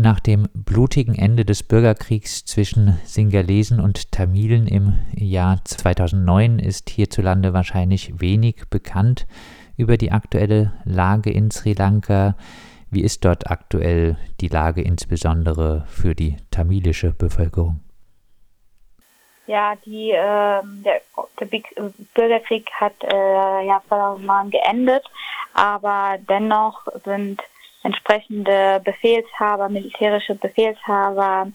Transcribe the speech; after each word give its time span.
Nach 0.00 0.20
dem 0.20 0.48
blutigen 0.54 1.16
Ende 1.16 1.44
des 1.44 1.64
Bürgerkriegs 1.64 2.44
zwischen 2.44 3.00
Singalesen 3.04 3.80
und 3.80 4.12
Tamilen 4.12 4.68
im 4.68 4.96
Jahr 5.16 5.58
2009 5.64 6.60
ist 6.60 6.88
hierzulande 6.88 7.52
wahrscheinlich 7.52 8.20
wenig 8.20 8.68
bekannt 8.70 9.26
über 9.76 9.96
die 9.96 10.12
aktuelle 10.12 10.72
Lage 10.84 11.32
in 11.32 11.50
Sri 11.50 11.72
Lanka. 11.72 12.36
Wie 12.92 13.02
ist 13.02 13.24
dort 13.24 13.50
aktuell 13.50 14.16
die 14.40 14.46
Lage 14.46 14.82
insbesondere 14.82 15.84
für 15.88 16.14
die 16.14 16.36
tamilische 16.52 17.10
Bevölkerung? 17.10 17.80
Ja, 19.48 19.74
die, 19.84 20.12
äh, 20.12 20.62
der, 20.62 21.00
der, 21.40 21.90
Bürgerkrieg 22.14 22.70
hat 22.70 22.94
äh, 23.02 23.66
ja 23.66 23.82
2009 23.88 24.50
geendet, 24.50 25.02
aber 25.54 26.18
dennoch 26.28 26.86
sind 27.04 27.42
entsprechende 27.88 28.80
Befehlshaber, 28.84 29.68
militärische 29.68 30.34
Befehlshaber 30.34 31.48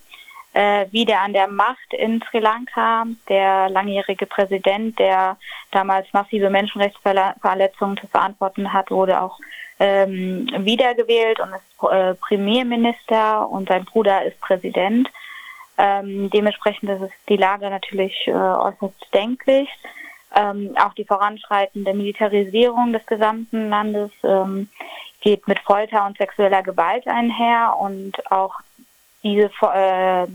äh, 0.54 0.86
wieder 0.92 1.22
an 1.22 1.34
der 1.34 1.48
Macht 1.48 1.94
in 1.94 2.22
Sri 2.30 2.40
Lanka. 2.40 3.06
Der 3.30 3.70
langjährige 3.70 4.26
Präsident, 4.26 4.98
der 4.98 5.38
damals 5.72 6.12
massive 6.12 6.50
Menschenrechtsverletzungen 6.50 7.98
zu 7.98 8.08
verantworten 8.08 8.74
hat, 8.74 8.90
wurde 8.90 9.22
auch 9.22 9.40
ähm, 9.80 10.48
wiedergewählt 10.60 11.40
und 11.40 11.50
ist 11.54 11.92
äh, 11.92 12.16
Premierminister 12.16 13.50
und 13.50 13.70
sein 13.70 13.86
Bruder 13.86 14.24
ist 14.24 14.40
Präsident. 14.42 15.10
Ähm, 15.78 16.30
dementsprechend 16.30 16.90
ist 16.90 17.14
die 17.30 17.38
Lage 17.38 17.70
natürlich 17.70 18.16
äh, 18.28 18.32
äußerst 18.32 19.08
denklich. 19.14 19.70
Ähm, 20.36 20.76
auch 20.80 20.94
die 20.94 21.06
voranschreitende 21.06 21.94
Militarisierung 21.94 22.92
des 22.92 23.06
gesamten 23.06 23.70
Landes 23.70 24.12
ähm, 24.24 24.68
geht 25.24 25.48
mit 25.48 25.60
Folter 25.60 26.06
und 26.06 26.18
sexueller 26.18 26.62
Gewalt 26.62 27.08
einher 27.08 27.78
und 27.80 28.30
auch 28.30 28.56
diese, 29.24 29.50
äh, 29.74 30.28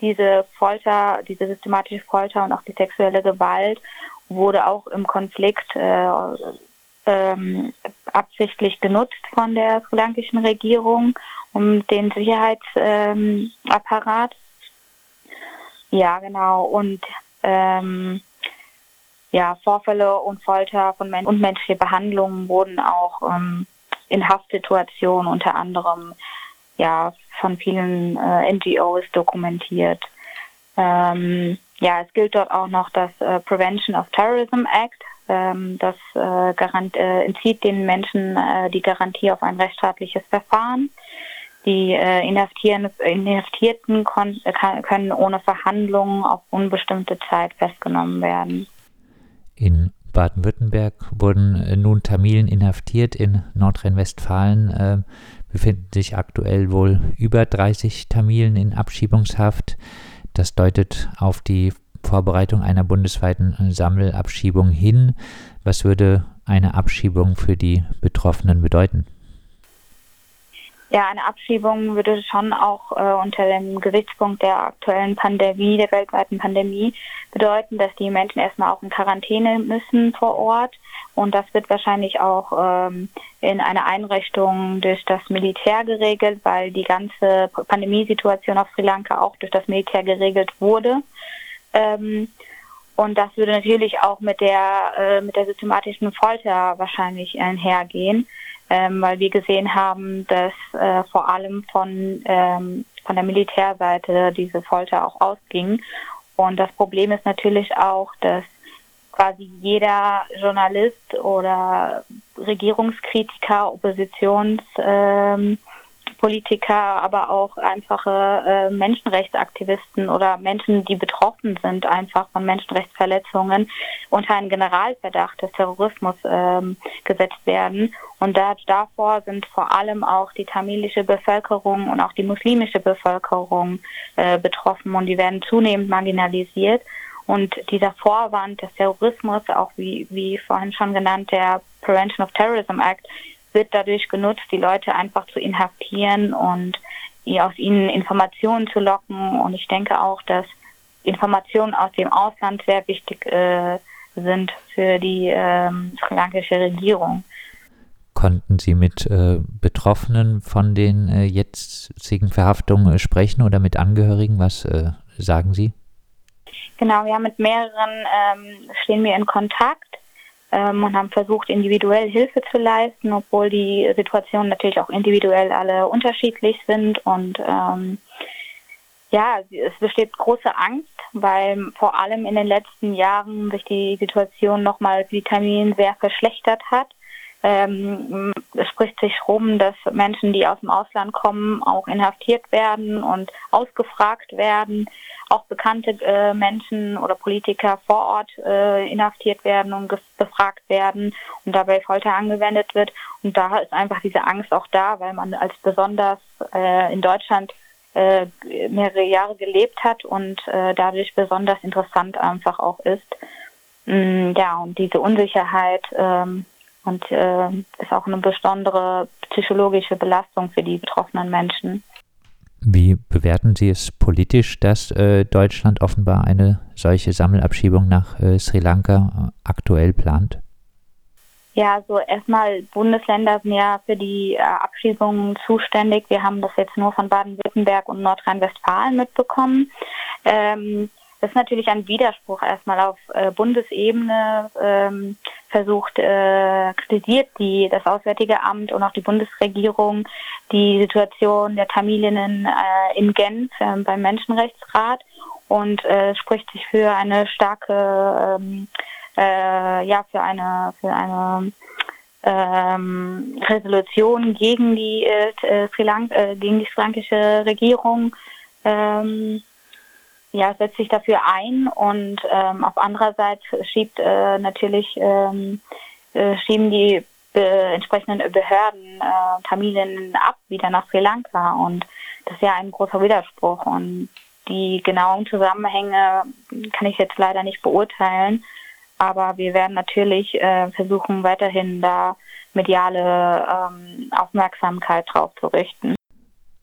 diese 0.00 0.44
Folter, 0.58 1.20
diese 1.26 1.46
systematische 1.46 2.04
Folter 2.04 2.44
und 2.44 2.52
auch 2.52 2.60
die 2.62 2.74
sexuelle 2.76 3.22
Gewalt 3.22 3.80
wurde 4.28 4.66
auch 4.66 4.86
im 4.88 5.06
Konflikt 5.06 5.74
äh, 5.74 6.10
ähm, 7.06 7.72
absichtlich 8.12 8.78
genutzt 8.80 9.14
von 9.32 9.54
der 9.54 9.80
sri 9.88 9.96
lankischen 9.96 10.44
Regierung, 10.44 11.18
um 11.54 11.86
den 11.86 12.10
Sicherheitsapparat. 12.10 14.34
Ähm, 14.34 14.38
ja, 15.90 16.18
genau. 16.18 16.64
Und 16.64 17.00
ähm, 17.42 18.20
ja, 19.32 19.56
Vorfälle 19.64 20.18
und 20.18 20.44
Folter 20.44 20.92
von 20.98 21.08
Men 21.08 21.24
und 21.24 21.40
menschliche 21.40 21.76
Behandlungen 21.76 22.46
wurden 22.46 22.78
auch 22.78 23.22
ähm, 23.22 23.66
in 24.08 24.28
Haftsituationen 24.28 25.30
unter 25.30 25.54
anderem 25.54 26.14
ja 26.76 27.12
von 27.40 27.56
vielen 27.56 28.16
äh, 28.16 28.52
NGOs 28.52 29.04
dokumentiert. 29.12 30.02
Ähm, 30.76 31.58
ja, 31.80 32.00
es 32.02 32.12
gilt 32.12 32.34
dort 32.34 32.50
auch 32.50 32.68
noch 32.68 32.90
das 32.90 33.10
äh, 33.20 33.40
Prevention 33.40 33.96
of 33.96 34.08
Terrorism 34.10 34.66
Act. 34.66 35.02
Ähm, 35.28 35.78
das 35.78 35.96
äh, 36.14 36.54
garant, 36.54 36.96
äh, 36.96 37.24
entzieht 37.24 37.62
den 37.62 37.84
Menschen 37.84 38.36
äh, 38.36 38.70
die 38.70 38.80
Garantie 38.80 39.30
auf 39.30 39.42
ein 39.42 39.60
rechtsstaatliches 39.60 40.22
Verfahren. 40.30 40.90
Die 41.66 41.92
äh, 41.92 42.26
Inhaftierten 42.26 44.04
können 44.04 45.12
ohne 45.12 45.40
Verhandlungen 45.40 46.24
auf 46.24 46.40
unbestimmte 46.50 47.18
Zeit 47.28 47.52
festgenommen 47.54 48.22
werden. 48.22 48.66
In 49.56 49.92
Baden-Württemberg 50.18 50.94
wurden 51.12 51.54
äh, 51.54 51.76
nun 51.76 52.02
Tamilen 52.02 52.48
inhaftiert. 52.48 53.14
In 53.14 53.44
Nordrhein-Westfalen 53.54 54.68
äh, 54.68 54.98
befinden 55.52 55.86
sich 55.94 56.16
aktuell 56.16 56.72
wohl 56.72 57.00
über 57.16 57.46
30 57.46 58.08
Tamilen 58.08 58.56
in 58.56 58.74
Abschiebungshaft. 58.74 59.78
Das 60.34 60.56
deutet 60.56 61.08
auf 61.18 61.40
die 61.40 61.72
Vorbereitung 62.02 62.62
einer 62.62 62.82
bundesweiten 62.82 63.70
Sammelabschiebung 63.70 64.70
hin. 64.70 65.14
Was 65.62 65.84
würde 65.84 66.24
eine 66.44 66.74
Abschiebung 66.74 67.36
für 67.36 67.56
die 67.56 67.84
Betroffenen 68.00 68.60
bedeuten? 68.60 69.04
Ja, 70.90 71.08
eine 71.08 71.26
Abschiebung 71.26 71.96
würde 71.96 72.22
schon 72.22 72.54
auch 72.54 72.92
äh, 72.92 73.12
unter 73.22 73.44
dem 73.44 73.78
Gesichtspunkt 73.78 74.42
der 74.42 74.56
aktuellen 74.56 75.16
Pandemie, 75.16 75.76
der 75.76 75.92
weltweiten 75.92 76.38
Pandemie, 76.38 76.94
bedeuten, 77.30 77.76
dass 77.76 77.94
die 77.96 78.08
Menschen 78.08 78.38
erstmal 78.38 78.72
auch 78.72 78.82
in 78.82 78.88
Quarantäne 78.88 79.58
müssen 79.58 80.14
vor 80.14 80.38
Ort. 80.38 80.74
Und 81.14 81.34
das 81.34 81.44
wird 81.52 81.68
wahrscheinlich 81.68 82.20
auch 82.20 82.52
ähm, 82.88 83.10
in 83.42 83.60
einer 83.60 83.84
Einrichtung 83.84 84.80
durch 84.80 85.04
das 85.04 85.20
Militär 85.28 85.84
geregelt, 85.84 86.40
weil 86.44 86.70
die 86.70 86.84
ganze 86.84 87.50
Pandemiesituation 87.68 88.56
auf 88.56 88.68
Sri 88.74 88.82
Lanka 88.82 89.20
auch 89.20 89.36
durch 89.36 89.50
das 89.50 89.68
Militär 89.68 90.04
geregelt 90.04 90.52
wurde. 90.58 91.02
Ähm, 91.74 92.28
und 92.96 93.18
das 93.18 93.36
würde 93.36 93.52
natürlich 93.52 94.00
auch 94.00 94.20
mit 94.20 94.40
der, 94.40 94.92
äh, 94.98 95.20
mit 95.20 95.36
der 95.36 95.44
systematischen 95.44 96.12
Folter 96.12 96.78
wahrscheinlich 96.78 97.38
einhergehen 97.38 98.26
ähm, 98.70 99.00
weil 99.00 99.18
wir 99.18 99.30
gesehen 99.30 99.74
haben, 99.74 100.26
dass 100.26 100.52
äh, 100.72 101.02
vor 101.10 101.28
allem 101.28 101.64
von, 101.70 102.22
ähm, 102.24 102.84
von 103.04 103.16
der 103.16 103.24
Militärseite 103.24 104.32
diese 104.32 104.62
Folter 104.62 105.06
auch 105.06 105.20
ausging. 105.20 105.82
Und 106.36 106.56
das 106.56 106.70
Problem 106.72 107.12
ist 107.12 107.24
natürlich 107.24 107.76
auch, 107.76 108.12
dass 108.20 108.44
quasi 109.12 109.50
jeder 109.60 110.22
Journalist 110.40 111.14
oder 111.14 112.04
Regierungskritiker, 112.36 113.72
Oppositions, 113.72 114.62
ähm, 114.78 115.58
Politiker, 116.16 116.74
aber 116.74 117.30
auch 117.30 117.56
einfache 117.58 118.42
äh, 118.46 118.70
Menschenrechtsaktivisten 118.70 120.08
oder 120.08 120.38
Menschen, 120.38 120.84
die 120.84 120.96
betroffen 120.96 121.58
sind 121.62 121.86
einfach 121.86 122.28
von 122.30 122.44
Menschenrechtsverletzungen, 122.44 123.70
unter 124.10 124.36
einen 124.36 124.48
Generalverdacht 124.48 125.42
des 125.42 125.52
Terrorismus 125.52 126.16
ähm, 126.24 126.76
gesetzt 127.04 127.44
werden. 127.44 127.94
Und 128.20 128.36
da, 128.36 128.56
davor 128.66 129.22
sind 129.22 129.46
vor 129.46 129.72
allem 129.72 130.02
auch 130.02 130.32
die 130.32 130.44
tamilische 130.44 131.04
Bevölkerung 131.04 131.88
und 131.88 132.00
auch 132.00 132.12
die 132.12 132.24
muslimische 132.24 132.80
Bevölkerung 132.80 133.78
äh, 134.16 134.38
betroffen 134.38 134.94
und 134.94 135.06
die 135.06 135.18
werden 135.18 135.42
zunehmend 135.42 135.88
marginalisiert. 135.88 136.82
Und 137.26 137.54
dieser 137.70 137.92
Vorwand 137.92 138.62
des 138.62 138.74
Terrorismus, 138.74 139.42
auch 139.48 139.70
wie, 139.76 140.06
wie 140.08 140.38
vorhin 140.38 140.72
schon 140.72 140.94
genannt, 140.94 141.30
der 141.30 141.60
Prevention 141.82 142.26
of 142.26 142.32
Terrorism 142.32 142.80
Act, 142.80 143.06
wird 143.52 143.68
dadurch 143.72 144.08
genutzt, 144.08 144.42
die 144.50 144.56
Leute 144.56 144.94
einfach 144.94 145.26
zu 145.28 145.40
inhaftieren 145.40 146.32
und 146.32 146.78
aus 147.38 147.58
ihnen 147.58 147.90
Informationen 147.90 148.68
zu 148.68 148.80
locken. 148.80 149.40
Und 149.40 149.52
ich 149.52 149.68
denke 149.68 150.00
auch, 150.00 150.22
dass 150.22 150.46
Informationen 151.02 151.74
aus 151.74 151.92
dem 151.92 152.10
Ausland 152.10 152.62
sehr 152.66 152.86
wichtig 152.88 153.26
äh, 153.26 153.78
sind 154.14 154.50
für 154.74 154.98
die 154.98 155.28
ähm, 155.28 155.92
sri 156.00 156.14
lankische 156.14 156.58
Regierung. 156.58 157.24
Konnten 158.14 158.58
Sie 158.58 158.74
mit 158.74 159.06
äh, 159.06 159.38
Betroffenen 159.60 160.40
von 160.40 160.74
den 160.74 161.08
äh, 161.08 161.24
jetzigen 161.24 162.30
Verhaftungen 162.30 162.94
äh, 162.94 162.98
sprechen 162.98 163.42
oder 163.42 163.60
mit 163.60 163.76
Angehörigen? 163.76 164.38
Was 164.38 164.64
äh, 164.64 164.90
sagen 165.18 165.54
Sie? 165.54 165.72
Genau, 166.78 167.06
ja, 167.06 167.18
mit 167.18 167.38
mehreren 167.38 168.06
ähm, 168.34 168.70
stehen 168.82 169.04
wir 169.04 169.14
in 169.14 169.26
Kontakt 169.26 169.98
ähm, 170.52 170.84
und 170.84 170.96
haben 170.96 171.10
versucht, 171.10 171.50
individuell 171.50 172.08
Hilfe 172.10 172.40
zu 172.50 172.58
leisten, 172.58 173.12
obwohl 173.12 173.50
die 173.50 173.90
Situationen 173.96 174.48
natürlich 174.48 174.78
auch 174.80 174.90
individuell 174.90 175.52
alle 175.52 175.88
unterschiedlich 175.88 176.58
sind. 176.66 177.04
Und 177.04 177.38
ähm, 177.46 177.98
ja, 179.10 179.38
es 179.50 179.78
besteht 179.80 180.16
große 180.16 180.56
Angst, 180.56 180.88
weil 181.12 181.70
vor 181.78 181.98
allem 181.98 182.26
in 182.26 182.34
den 182.34 182.46
letzten 182.46 182.94
Jahren 182.94 183.50
sich 183.50 183.64
die 183.64 183.96
Situation 183.96 184.62
nochmal 184.62 185.06
Taminen 185.22 185.74
sehr 185.74 185.94
verschlechtert 185.94 186.62
hat. 186.70 186.88
Ähm, 187.42 188.32
es 188.54 188.68
spricht 188.68 188.98
sich 189.00 189.14
rum, 189.28 189.58
dass 189.58 189.74
Menschen, 189.92 190.32
die 190.32 190.46
aus 190.46 190.60
dem 190.60 190.70
Ausland 190.70 191.12
kommen, 191.12 191.62
auch 191.62 191.86
inhaftiert 191.86 192.50
werden 192.50 193.02
und 193.02 193.30
ausgefragt 193.50 194.36
werden 194.36 194.86
auch 195.28 195.44
bekannte 195.44 195.96
äh, 196.02 196.32
Menschen 196.34 196.96
oder 196.96 197.14
Politiker 197.14 197.78
vor 197.86 197.96
Ort 197.96 198.30
äh, 198.44 198.90
inhaftiert 198.90 199.44
werden 199.44 199.72
und 199.72 199.92
befragt 200.16 200.62
werden 200.68 201.14
und 201.44 201.54
dabei 201.54 201.80
Folter 201.80 202.14
angewendet 202.14 202.74
wird. 202.74 202.92
Und 203.22 203.36
da 203.36 203.58
ist 203.58 203.72
einfach 203.72 204.00
diese 204.00 204.24
Angst 204.24 204.52
auch 204.52 204.66
da, 204.68 205.00
weil 205.00 205.12
man 205.12 205.34
als 205.34 205.52
besonders 205.62 206.18
äh, 206.54 206.92
in 206.92 207.00
Deutschland 207.00 207.52
äh, 207.94 208.26
mehrere 208.68 209.02
Jahre 209.02 209.34
gelebt 209.36 209.82
hat 209.84 210.04
und 210.04 210.40
äh, 210.48 210.74
dadurch 210.74 211.14
besonders 211.14 211.58
interessant 211.62 212.16
einfach 212.16 212.58
auch 212.58 212.80
ist. 212.80 213.06
Mm, 213.86 214.32
ja, 214.36 214.58
und 214.58 214.78
diese 214.78 215.00
Unsicherheit 215.00 215.84
ähm, 215.96 216.46
und 216.88 217.10
äh, 217.10 217.48
ist 217.82 217.92
auch 217.92 218.06
eine 218.06 218.16
besondere 218.16 219.08
psychologische 219.30 219.96
Belastung 219.96 220.50
für 220.50 220.62
die 220.62 220.78
betroffenen 220.78 221.30
Menschen. 221.30 221.82
Wie 222.60 222.96
bewerten 223.08 223.54
Sie 223.54 223.68
es 223.68 223.92
politisch, 223.92 224.58
dass 224.58 224.90
äh, 224.90 225.24
Deutschland 225.24 225.80
offenbar 225.80 226.26
eine 226.26 226.60
solche 226.74 227.12
Sammelabschiebung 227.12 227.86
nach 227.86 228.18
äh, 228.18 228.38
Sri 228.38 228.58
Lanka 228.58 228.96
äh, 228.96 229.30
aktuell 229.44 229.92
plant? 229.92 230.38
Ja, 231.54 231.76
also 231.76 231.98
erstmal 231.98 232.62
Bundesländer 232.74 233.40
sind 233.42 233.52
ja 233.52 233.80
für 233.86 233.96
die 233.96 234.34
äh, 234.34 234.42
Abschiebungen 234.42 235.36
zuständig. 235.46 236.04
Wir 236.08 236.22
haben 236.22 236.40
das 236.40 236.52
jetzt 236.56 236.76
nur 236.76 236.92
von 236.92 237.08
Baden-Württemberg 237.08 237.88
und 237.88 238.02
Nordrhein-Westfalen 238.02 238.96
mitbekommen. 238.96 239.70
Ähm, 240.24 240.90
das 241.20 241.30
ist 241.30 241.36
natürlich 241.36 241.66
ein 241.68 241.88
Widerspruch 241.88 242.42
erstmal 242.42 242.80
auf 242.80 242.98
äh, 243.12 243.30
Bundesebene 243.32 244.50
ähm, 244.60 245.16
versucht, 245.48 245.98
äh, 245.98 246.72
kritisiert 246.74 247.28
die, 247.38 247.68
das 247.68 247.84
Auswärtige 247.86 248.42
Amt 248.42 248.70
und 248.72 248.82
auch 248.82 248.92
die 248.92 249.00
Bundesregierung 249.00 250.08
die 250.52 250.78
Situation 250.80 251.56
der 251.56 251.66
Tamilinnen 251.66 252.46
äh, 252.46 252.98
in 252.98 253.14
Genf 253.14 253.50
äh, 253.58 253.76
beim 253.78 254.02
Menschenrechtsrat 254.02 255.00
und 255.48 255.84
äh, 255.84 256.14
spricht 256.14 256.50
sich 256.52 256.64
für 256.66 256.94
eine 256.94 257.26
starke 257.26 258.38
ähm, 258.38 258.68
äh, 259.16 259.84
ja 259.86 260.04
für 260.10 260.20
eine 260.20 260.72
für 260.80 260.92
eine 260.92 261.52
ähm, 262.22 263.40
Resolution 263.48 264.34
gegen 264.34 264.76
die 264.76 265.04
äh, 265.04 265.68
Sri 265.74 265.82
Lanka, 265.82 266.34
gegen 266.34 266.60
die 266.60 266.66
sri 266.66 266.82
lankische 266.82 267.44
Regierung 267.44 268.14
ähm, 268.64 269.42
ja, 270.32 270.54
setzt 270.58 270.76
sich 270.76 270.88
dafür 270.88 271.20
ein 271.26 271.68
und 271.68 272.20
ähm, 272.30 272.64
auf 272.64 272.76
anderer 272.76 273.14
Seite 273.14 273.42
schiebt 273.64 273.98
äh, 273.98 274.38
natürlich 274.38 274.86
ähm, 274.96 275.60
äh, 276.14 276.36
schieben 276.38 276.70
die 276.70 277.04
äh, 277.34 277.74
entsprechenden 277.74 278.18
Behörden 278.30 279.00
äh, 279.00 279.42
Tamilinnen 279.48 280.14
ab 280.16 280.36
wieder 280.48 280.70
nach 280.70 280.88
Sri 280.88 281.00
Lanka 281.00 281.52
und 281.54 281.86
das 282.24 282.34
ist 282.34 282.42
ja 282.42 282.54
ein 282.56 282.70
großer 282.70 283.00
Widerspruch 283.00 283.64
und 283.64 284.08
die 284.48 284.82
genauen 284.84 285.26
Zusammenhänge 285.26 286.24
kann 286.72 286.88
ich 286.88 286.98
jetzt 286.98 287.18
leider 287.18 287.42
nicht 287.42 287.62
beurteilen. 287.62 288.44
Aber 288.98 289.36
wir 289.36 289.54
werden 289.54 289.74
natürlich 289.74 290.34
äh, 290.34 290.70
versuchen, 290.72 291.22
weiterhin 291.22 291.80
da 291.80 292.16
mediale 292.54 293.46
ähm, 293.46 294.10
Aufmerksamkeit 294.10 295.06
drauf 295.12 295.32
zu 295.38 295.46
richten. 295.48 295.94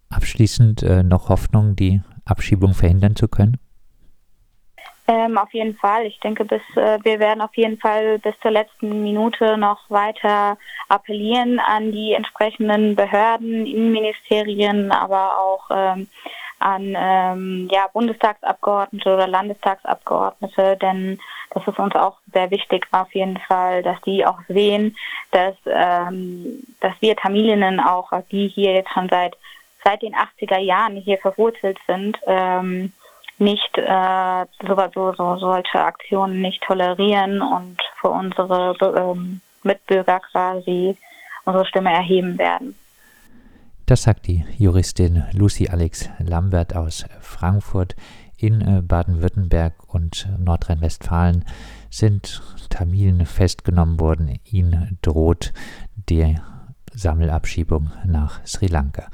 Abschließend 0.10 0.84
äh, 0.84 1.04
noch 1.04 1.30
Hoffnung, 1.30 1.76
die 1.76 2.02
Abschiebung 2.26 2.74
verhindern 2.74 3.16
zu 3.16 3.28
können? 3.28 3.58
Ähm, 5.08 5.38
auf 5.38 5.54
jeden 5.54 5.76
Fall. 5.76 6.08
Ich 6.08 6.20
denke, 6.20 6.46
bis 6.46 6.62
äh, 6.76 6.98
wir 7.04 7.20
werden 7.20 7.42
auf 7.42 7.56
jeden 7.56 7.78
Fall 7.78 8.18
bis 8.18 8.34
zur 8.42 8.52
letzten 8.52 9.04
Minute 9.04 9.56
noch 9.56 9.80
weiter 9.90 10.58
appellieren 10.90 11.60
an 11.60 11.92
die 11.92 12.14
entsprechenden 12.14 12.96
Behörden, 12.96 13.68
Innenministerien, 13.68 14.92
aber 14.92 15.38
auch 15.38 15.70
ähm, 15.70 16.08
an 16.58 16.96
ähm, 16.98 17.70
ja, 17.72 17.88
Bundestagsabgeordnete 17.94 19.14
oder 19.14 19.28
Landestagsabgeordnete, 19.28 20.78
denn 20.78 21.20
das 21.52 21.68
ist 21.68 21.78
uns 21.78 21.96
auch 21.96 22.18
sehr 22.34 22.50
wichtig 22.50 22.88
auf 22.92 23.14
jeden 23.14 23.38
Fall, 23.38 23.84
dass 23.84 24.02
die 24.02 24.26
auch 24.26 24.40
sehen, 24.48 24.96
dass, 25.32 25.56
ähm, 25.68 26.64
dass 26.80 26.94
wir 27.02 27.16
Tamilinnen 27.16 27.80
auch, 27.80 28.12
die 28.32 28.48
hier 28.48 28.74
jetzt 28.74 28.92
schon 28.92 29.10
seit, 29.10 29.38
seit 29.86 30.02
den 30.02 30.16
80er 30.16 30.60
Jahren 30.60 30.98
hier 30.98 31.18
verwurzelt 31.20 31.78
sind, 31.88 32.18
ähm, 32.28 32.92
nicht 33.38 33.78
äh, 33.78 34.46
so, 34.66 34.76
so, 34.94 35.14
so, 35.14 35.38
solche 35.38 35.80
Aktionen 35.80 36.42
nicht 36.42 36.62
tolerieren 36.64 37.42
und 37.42 37.78
für 38.02 38.10
unsere 38.10 38.76
ähm, 38.82 39.42
Mitbürger 39.64 40.20
quasi 40.32 40.98
unsere 41.46 41.66
Stimme 41.66 41.92
erheben 41.92 42.38
werden. 42.38 42.76
Das 43.86 44.04
sagt 44.04 44.26
die 44.28 44.44
Juristin 44.58 45.24
Lucy 45.34 45.70
Alex 45.70 46.10
Lambert 46.20 46.76
aus 46.76 47.06
Frankfurt. 47.22 47.96
In 48.38 48.62
äh, 48.62 48.82
Baden-Württemberg 48.82 49.94
und 49.94 50.28
Nordrhein-Westfalen 50.40 51.46
sind 51.90 52.42
Tamilen 52.70 53.26
festgenommen 53.26 54.00
worden. 54.00 54.40
Ihnen 54.44 54.98
droht 55.02 55.54
die 56.10 56.36
Sammelabschiebung 56.94 57.92
nach 58.06 58.46
Sri 58.46 58.68
Lanka. 58.68 59.08